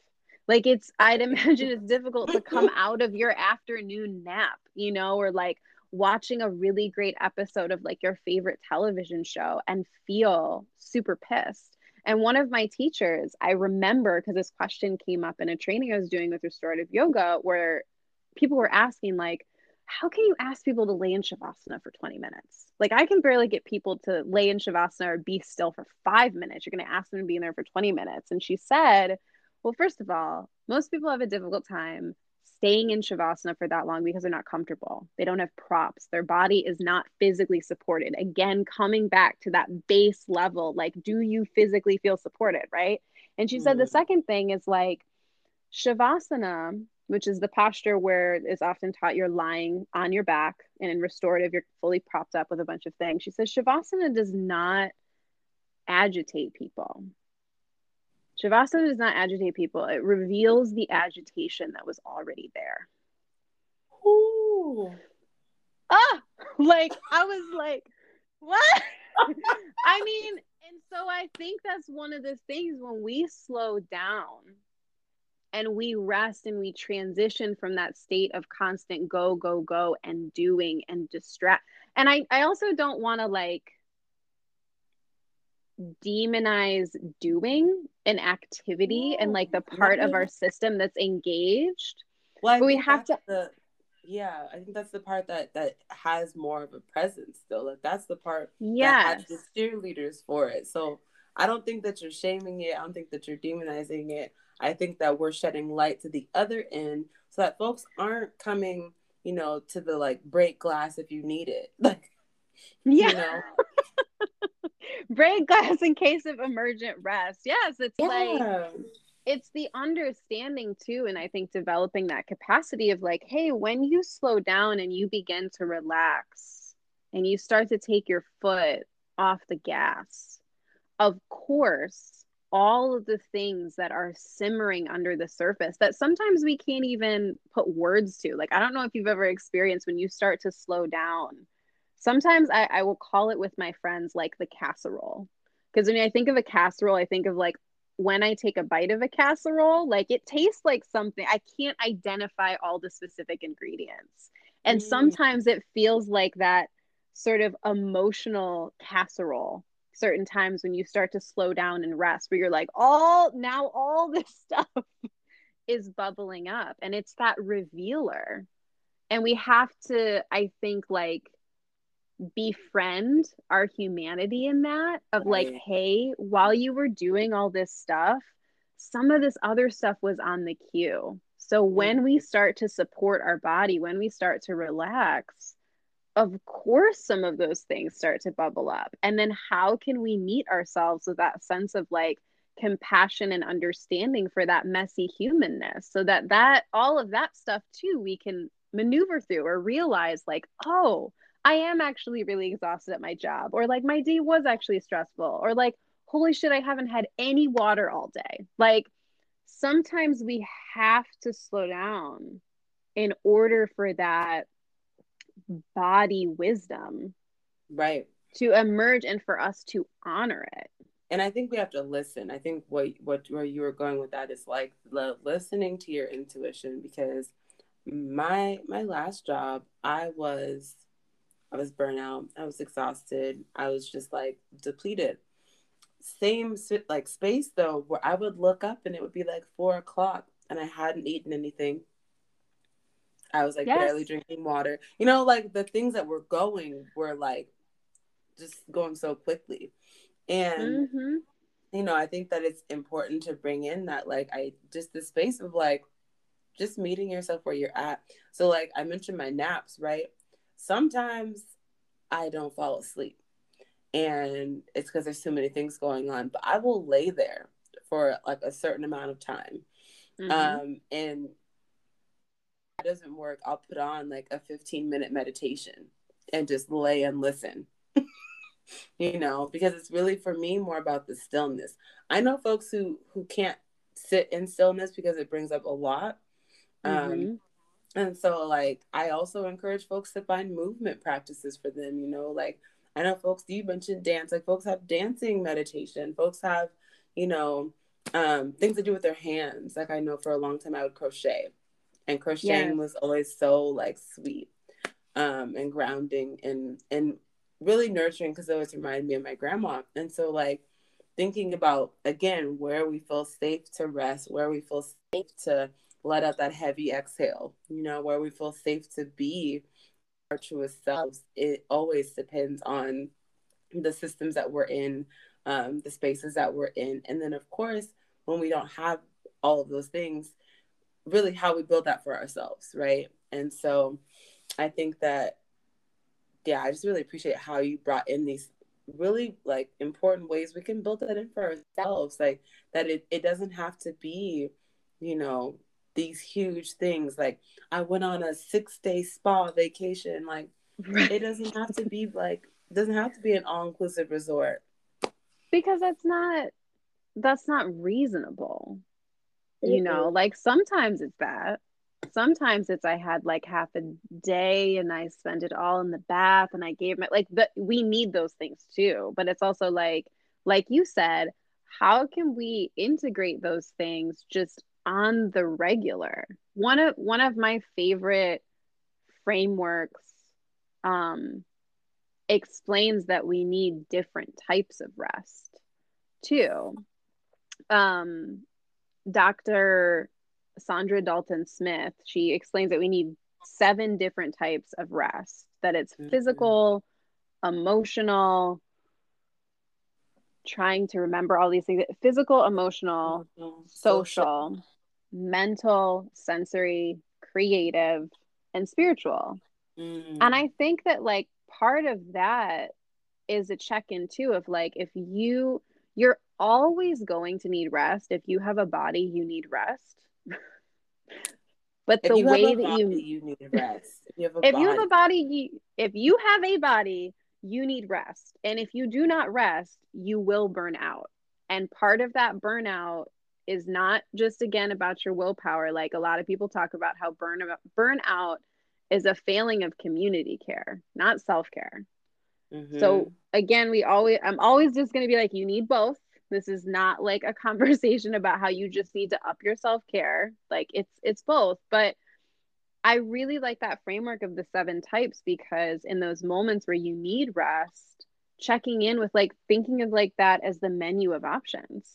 [0.47, 5.17] Like it's, I'd imagine it's difficult to come out of your afternoon nap, you know,
[5.17, 5.59] or like,
[5.93, 11.77] watching a really great episode of like your favorite television show and feel super pissed.
[12.05, 15.93] And one of my teachers, I remember because this question came up in a training
[15.93, 17.83] I was doing with restorative yoga where
[18.37, 19.47] people were asking, like,
[19.91, 22.67] how can you ask people to lay in shavasana for 20 minutes?
[22.79, 26.35] Like I can barely get people to lay in shavasana or be still for five
[26.35, 26.65] minutes.
[26.65, 28.31] You're going to ask them to be in there for 20 minutes.
[28.31, 29.19] And she said,
[29.63, 32.15] well, first of all, most people have a difficult time
[32.57, 35.09] staying in shavasana for that long because they're not comfortable.
[35.19, 36.09] They don't have props.
[36.13, 38.15] Their body is not physically supported.
[38.19, 42.67] Again, coming back to that base level, like, do you physically feel supported?
[42.73, 43.01] Right.
[43.39, 43.63] And she mm.
[43.63, 43.91] said the mm.
[43.91, 45.01] second thing is like
[45.73, 50.93] shavasana, which is the posture where it's often taught you're lying on your back and
[50.93, 53.25] in restorative, you're fully propped up with a bunch of things.
[53.25, 54.93] She says shavasana does not
[55.89, 57.03] agitate people.
[58.41, 59.87] Shavasana does not agitate people.
[59.87, 62.89] It reveals the agitation that was already there.
[64.07, 64.95] Ooh.
[65.91, 66.23] Ah,
[66.59, 67.83] like I was like,
[68.39, 68.83] what?
[69.85, 74.55] I mean, and so I think that's one of the things when we slow down
[75.53, 80.33] and we rest and we transition from that state of constant go, go, go and
[80.33, 81.65] doing and distract.
[81.97, 83.73] And I, I also don't want to like
[86.05, 92.05] demonize doing an activity no, and like the part of our system that's engaged.
[92.43, 93.19] Well, but we have to.
[93.27, 93.51] The,
[94.05, 97.67] yeah, I think that's the part that that has more of a presence still.
[97.67, 100.67] Like that's the part yeah that has the cheerleaders for it.
[100.67, 101.01] So
[101.37, 102.77] I don't think that you're shaming it.
[102.77, 104.35] I don't think that you're demonizing it.
[104.61, 108.93] I think that we're shedding light to the other end so that folks aren't coming,
[109.25, 111.73] you know, to the like break glass if you need it.
[111.81, 112.11] Like,
[112.85, 113.09] yeah.
[113.09, 113.41] you know,
[115.11, 117.41] break glass in case of emergent rest.
[117.45, 118.07] Yes, it's yeah.
[118.07, 118.73] like
[119.27, 124.03] it's the understanding too and i think developing that capacity of like hey when you
[124.03, 126.75] slow down and you begin to relax
[127.13, 128.81] and you start to take your foot
[129.19, 130.41] off the gas
[130.99, 132.20] of course
[132.53, 137.39] all of the things that are simmering under the surface that sometimes we can't even
[137.55, 140.51] put words to like i don't know if you've ever experienced when you start to
[140.51, 141.31] slow down
[142.01, 145.29] sometimes I, I will call it with my friends like the casserole.
[145.73, 147.55] Because when I think of a casserole, I think of like
[147.97, 151.25] when I take a bite of a casserole, like it tastes like something.
[151.29, 154.31] I can't identify all the specific ingredients.
[154.65, 154.83] And mm.
[154.83, 156.71] sometimes it feels like that
[157.13, 159.65] sort of emotional casserole
[160.01, 163.67] certain times when you start to slow down and rest where you're like all now
[163.67, 164.85] all this stuff
[165.67, 168.47] is bubbling up and it's that revealer.
[169.11, 171.29] And we have to i think like
[172.37, 175.47] befriend our humanity in that of right.
[175.47, 178.23] like hey while you were doing all this stuff
[178.81, 181.21] some of this other stuff was on the queue.
[181.37, 185.55] So when we start to support our body when we start to relax
[186.17, 190.17] of course some of those things start to bubble up and then how can we
[190.17, 192.19] meet ourselves with that sense of like
[192.59, 198.01] compassion and understanding for that messy humanness so that that all of that stuff too
[198.03, 201.13] we can maneuver through or realize like oh
[201.45, 205.41] I am actually really exhausted at my job, or like my day was actually stressful,
[205.43, 205.75] or like,
[206.07, 208.47] holy shit, I haven't had any water all day.
[208.59, 208.87] Like,
[209.47, 212.41] sometimes we have to slow down
[212.95, 214.47] in order for that
[215.75, 217.15] body wisdom
[217.71, 220.71] right to emerge and for us to honor it
[221.11, 223.99] and i think we have to listen i think what what where you were going
[223.99, 227.31] with that is like the listening to your intuition because
[227.87, 230.77] my my last job i was
[231.53, 232.29] I was burnout.
[232.37, 233.45] I was exhausted.
[233.57, 235.19] I was just like depleted.
[236.01, 236.57] Same
[236.89, 240.27] like space though, where I would look up and it would be like four o'clock
[240.49, 241.81] and I hadn't eaten anything.
[243.33, 243.79] I was like yes.
[243.79, 244.79] barely drinking water.
[244.99, 247.49] You know, like the things that were going were like
[248.39, 249.73] just going so quickly.
[250.29, 251.17] And mm-hmm.
[251.73, 255.03] you know, I think that it's important to bring in that like I just the
[255.03, 255.83] space of like
[256.59, 258.03] just meeting yourself where you're at.
[258.33, 260.07] So like I mentioned my naps, right?
[260.61, 261.43] sometimes
[262.11, 263.19] I don't fall asleep.
[263.93, 266.29] And it's because there's too many things going on.
[266.29, 267.49] But I will lay there
[267.89, 269.63] for like a certain amount of time.
[270.21, 270.31] Mm-hmm.
[270.31, 271.29] Um, and
[272.85, 275.87] doesn't work, I'll put on like a 15 minute meditation
[276.33, 277.67] and just lay and listen.
[278.99, 281.77] you know, because it's really for me more about the stillness.
[282.09, 283.59] I know folks who who can't
[283.95, 286.19] sit in stillness because it brings up a lot.
[286.85, 287.35] Um, mm-hmm.
[287.97, 291.99] And so, like, I also encourage folks to find movement practices for them.
[291.99, 292.61] You know, like,
[292.95, 296.69] I know folks, you mentioned dance, like, folks have dancing meditation, folks have,
[297.17, 297.73] you know,
[298.15, 299.77] um, things to do with their hands.
[299.77, 301.49] Like, I know for a long time I would crochet,
[302.11, 302.77] and crocheting yes.
[302.77, 304.51] was always so, like, sweet
[305.17, 307.17] um, and grounding and, and
[307.61, 309.83] really nurturing because it always reminded me of my grandma.
[309.97, 310.63] And so, like,
[311.17, 315.71] thinking about, again, where we feel safe to rest, where we feel safe to
[316.03, 319.63] let out that heavy exhale, you know, where we feel safe to be
[320.31, 323.09] our truest selves, it always depends on
[323.73, 325.07] the systems that we're in,
[325.47, 327.03] um, the spaces that we're in.
[327.07, 327.89] And then, of course,
[328.25, 329.01] when we don't have
[329.43, 330.35] all of those things,
[331.11, 333.09] really how we build that for ourselves, right?
[333.33, 333.99] And so
[334.59, 335.39] I think that,
[336.45, 338.51] yeah, I just really appreciate how you brought in these
[338.97, 342.19] really like important ways we can build that in for ourselves.
[342.19, 342.43] Like
[342.73, 344.51] that it, it doesn't have to be,
[345.01, 345.57] you know,
[345.95, 347.19] these huge things.
[347.19, 347.41] Like
[347.71, 350.27] I went on a six day spa vacation.
[350.27, 350.49] Like
[350.87, 351.11] right.
[351.11, 354.63] it doesn't have to be like doesn't have to be an all inclusive resort.
[355.51, 356.49] Because that's not
[357.17, 358.79] that's not reasonable.
[359.65, 359.75] Mm-hmm.
[359.75, 361.61] You know, like sometimes it's that.
[362.13, 363.83] Sometimes it's I had like half a
[364.23, 367.51] day and I spent it all in the bath and I gave my like but
[367.57, 369.13] we need those things too.
[369.17, 370.07] But it's also like
[370.45, 371.29] like you said,
[371.79, 376.27] how can we integrate those things just on the regular?
[376.55, 378.43] One of one of my favorite
[379.25, 380.01] frameworks
[380.83, 381.45] um
[382.31, 385.51] explains that we need different types of rest
[386.23, 386.75] too.
[387.69, 388.43] Um,
[389.09, 390.09] Dr.
[390.59, 395.93] Saundra Dalton Smith, she explains that we need seven different types of rest that it's
[395.95, 396.09] mm-hmm.
[396.09, 396.83] physical,
[397.45, 398.61] emotional,
[400.47, 403.61] trying to remember all these things physical, emotional, mm-hmm.
[403.67, 404.65] social, social,
[405.13, 406.99] mental, sensory,
[407.33, 408.09] creative,
[408.55, 409.39] and spiritual.
[409.79, 410.19] Mm.
[410.21, 412.71] And I think that like part of that
[413.29, 415.63] is a check in too of like if you
[415.95, 419.97] you're always going to need rest if you have a body you need rest
[421.87, 424.63] but if the way that you you need rest if you have a if body.
[424.63, 428.75] you have a body you, if you have a body you need rest and if
[428.75, 431.11] you do not rest you will burn out
[431.49, 433.05] and part of that burnout
[433.47, 437.13] is not just again about your willpower like a lot of people talk about how
[437.13, 437.41] burn
[437.77, 438.37] burnout
[438.91, 441.87] is a failing of community care, not self care.
[442.53, 442.79] Mm-hmm.
[442.81, 445.97] So again, we always I'm always just going to be like you need both.
[446.31, 449.83] This is not like a conversation about how you just need to up your self
[449.91, 450.33] care.
[450.51, 451.97] Like it's it's both, but
[452.83, 456.97] I really like that framework of the seven types because in those moments where you
[456.97, 458.07] need rest,
[458.39, 461.87] checking in with like thinking of like that as the menu of options.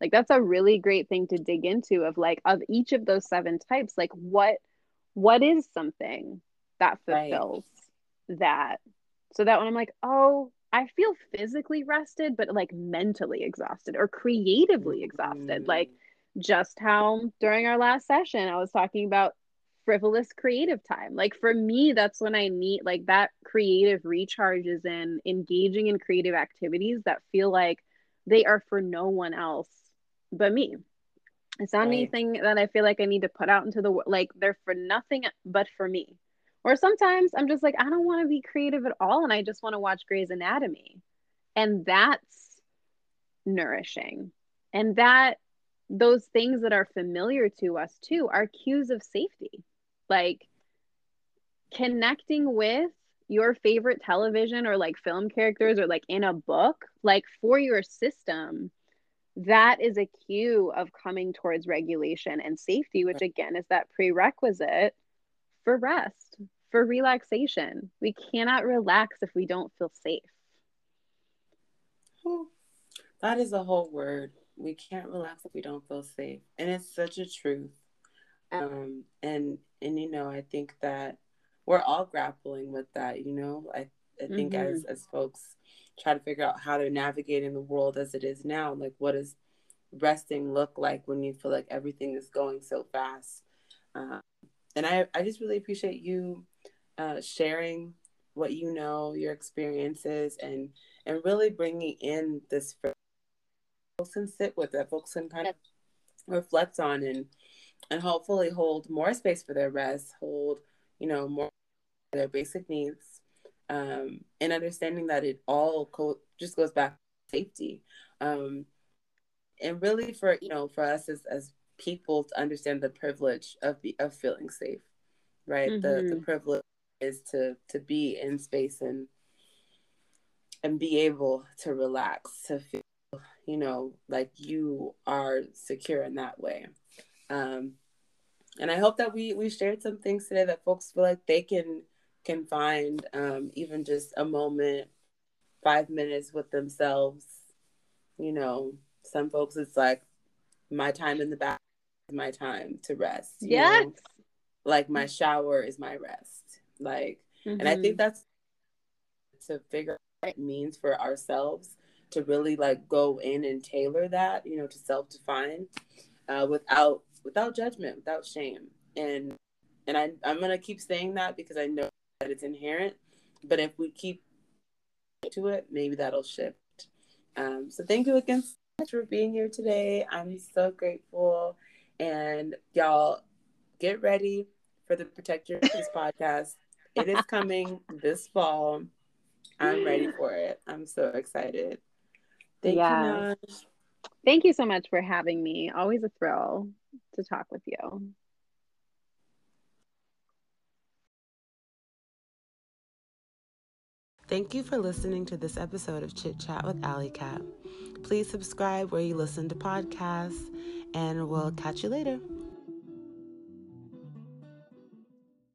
[0.00, 3.26] Like that's a really great thing to dig into of like of each of those
[3.26, 4.56] seven types, like what
[5.14, 6.40] what is something
[6.78, 7.64] that fulfills
[8.28, 8.38] right.
[8.38, 8.76] that
[9.34, 14.08] so that when i'm like oh i feel physically rested but like mentally exhausted or
[14.08, 15.68] creatively exhausted mm.
[15.68, 15.90] like
[16.38, 19.32] just how during our last session i was talking about
[19.84, 24.84] frivolous creative time like for me that's when i need like that creative recharge is
[24.84, 27.78] in engaging in creative activities that feel like
[28.26, 29.68] they are for no one else
[30.30, 30.76] but me
[31.58, 31.88] it's not right.
[31.88, 34.06] anything that I feel like I need to put out into the world.
[34.06, 36.16] like they're for nothing but for me.
[36.68, 39.40] Or sometimes I'm just like I don't want to be creative at all and I
[39.40, 41.00] just want to watch Grey's Anatomy.
[41.56, 42.60] And that's
[43.46, 44.32] nourishing.
[44.74, 45.38] And that
[45.88, 49.64] those things that are familiar to us too are cues of safety.
[50.10, 50.46] Like
[51.74, 52.90] connecting with
[53.28, 57.82] your favorite television or like film characters or like in a book, like for your
[57.82, 58.70] system
[59.36, 64.94] that is a cue of coming towards regulation and safety, which again is that prerequisite
[65.64, 66.36] for rest,
[66.70, 67.90] for relaxation.
[68.00, 70.22] We cannot relax if we don't feel safe.
[73.20, 74.32] That is a whole word.
[74.56, 76.40] We can't relax if we don't feel safe.
[76.58, 77.70] And it's such a truth.
[78.50, 81.18] Um, and and you know, I think that
[81.66, 83.70] we're all grappling with that, you know.
[83.74, 83.88] I
[84.22, 84.74] I think mm-hmm.
[84.74, 85.56] as as folks
[86.00, 88.72] try to figure out how they're navigating the world as it is now.
[88.72, 89.36] Like, what does
[89.92, 93.42] resting look like when you feel like everything is going so fast?
[93.94, 94.20] Uh,
[94.76, 96.44] and I, I just really appreciate you
[96.98, 97.94] uh, sharing
[98.34, 100.70] what you know, your experiences, and
[101.06, 105.54] and really bringing in this folks can sit with that folks can kind of
[106.26, 107.26] reflect on and
[107.90, 110.58] and hopefully hold more space for their rest, hold
[110.98, 111.50] you know more
[112.12, 113.20] their basic needs
[113.70, 117.82] um, and understanding that it all co- just goes back to safety
[118.20, 118.64] um,
[119.62, 123.80] and really for you know for us as, as people to understand the privilege of
[123.82, 124.80] be, of feeling safe
[125.46, 125.80] right mm-hmm.
[125.80, 126.24] the the mm-hmm.
[126.24, 126.62] privilege
[127.00, 129.06] is to to be in space and
[130.62, 132.82] and be able to relax to feel
[133.46, 136.66] you know like you are secure in that way
[137.30, 137.72] um
[138.60, 141.42] and i hope that we we shared some things today that folks feel like they
[141.42, 141.82] can
[142.28, 144.88] can find um, even just a moment,
[145.64, 147.24] five minutes with themselves.
[148.18, 150.02] You know, some folks it's like
[150.70, 151.58] my time in the bath
[152.10, 153.36] is my time to rest.
[153.40, 153.84] Yes.
[153.84, 153.94] Know?
[154.64, 156.47] Like my shower is my rest.
[156.78, 157.60] Like Mm-hmm.
[157.60, 157.98] And I think Mhm.
[157.98, 158.24] that's
[159.46, 161.76] to figure out what it means for ourselves
[162.10, 165.66] to really like go in and tailor that, you know, to self define
[166.28, 168.68] uh, without without judgment, without shame.
[168.96, 169.34] And
[169.86, 171.88] and I, I'm gonna keep saying that because I know
[172.20, 172.96] that it's inherent.
[173.44, 174.22] But if we keep
[175.30, 176.88] to it, maybe that'll shift.
[177.36, 180.06] Um, so thank you again so much for being here today.
[180.10, 181.56] I'm so grateful.
[182.00, 183.22] And y'all
[183.78, 184.48] get ready
[184.86, 186.54] for the Protect Your Peace podcast.
[186.98, 188.82] It is coming this fall.
[189.60, 190.60] I'm ready for it.
[190.66, 191.78] I'm so excited.
[192.62, 193.36] Thank Yes.
[193.42, 193.64] you, Naj.
[194.24, 195.70] Thank you so much for having me.
[195.70, 196.68] Always a thrill
[197.16, 198.12] to talk with you.
[204.28, 207.40] Thank you for listening to this episode of Chit Chat with Alley Cat.
[208.02, 210.44] Please subscribe where you listen to podcasts,
[210.94, 212.18] and we'll catch you later.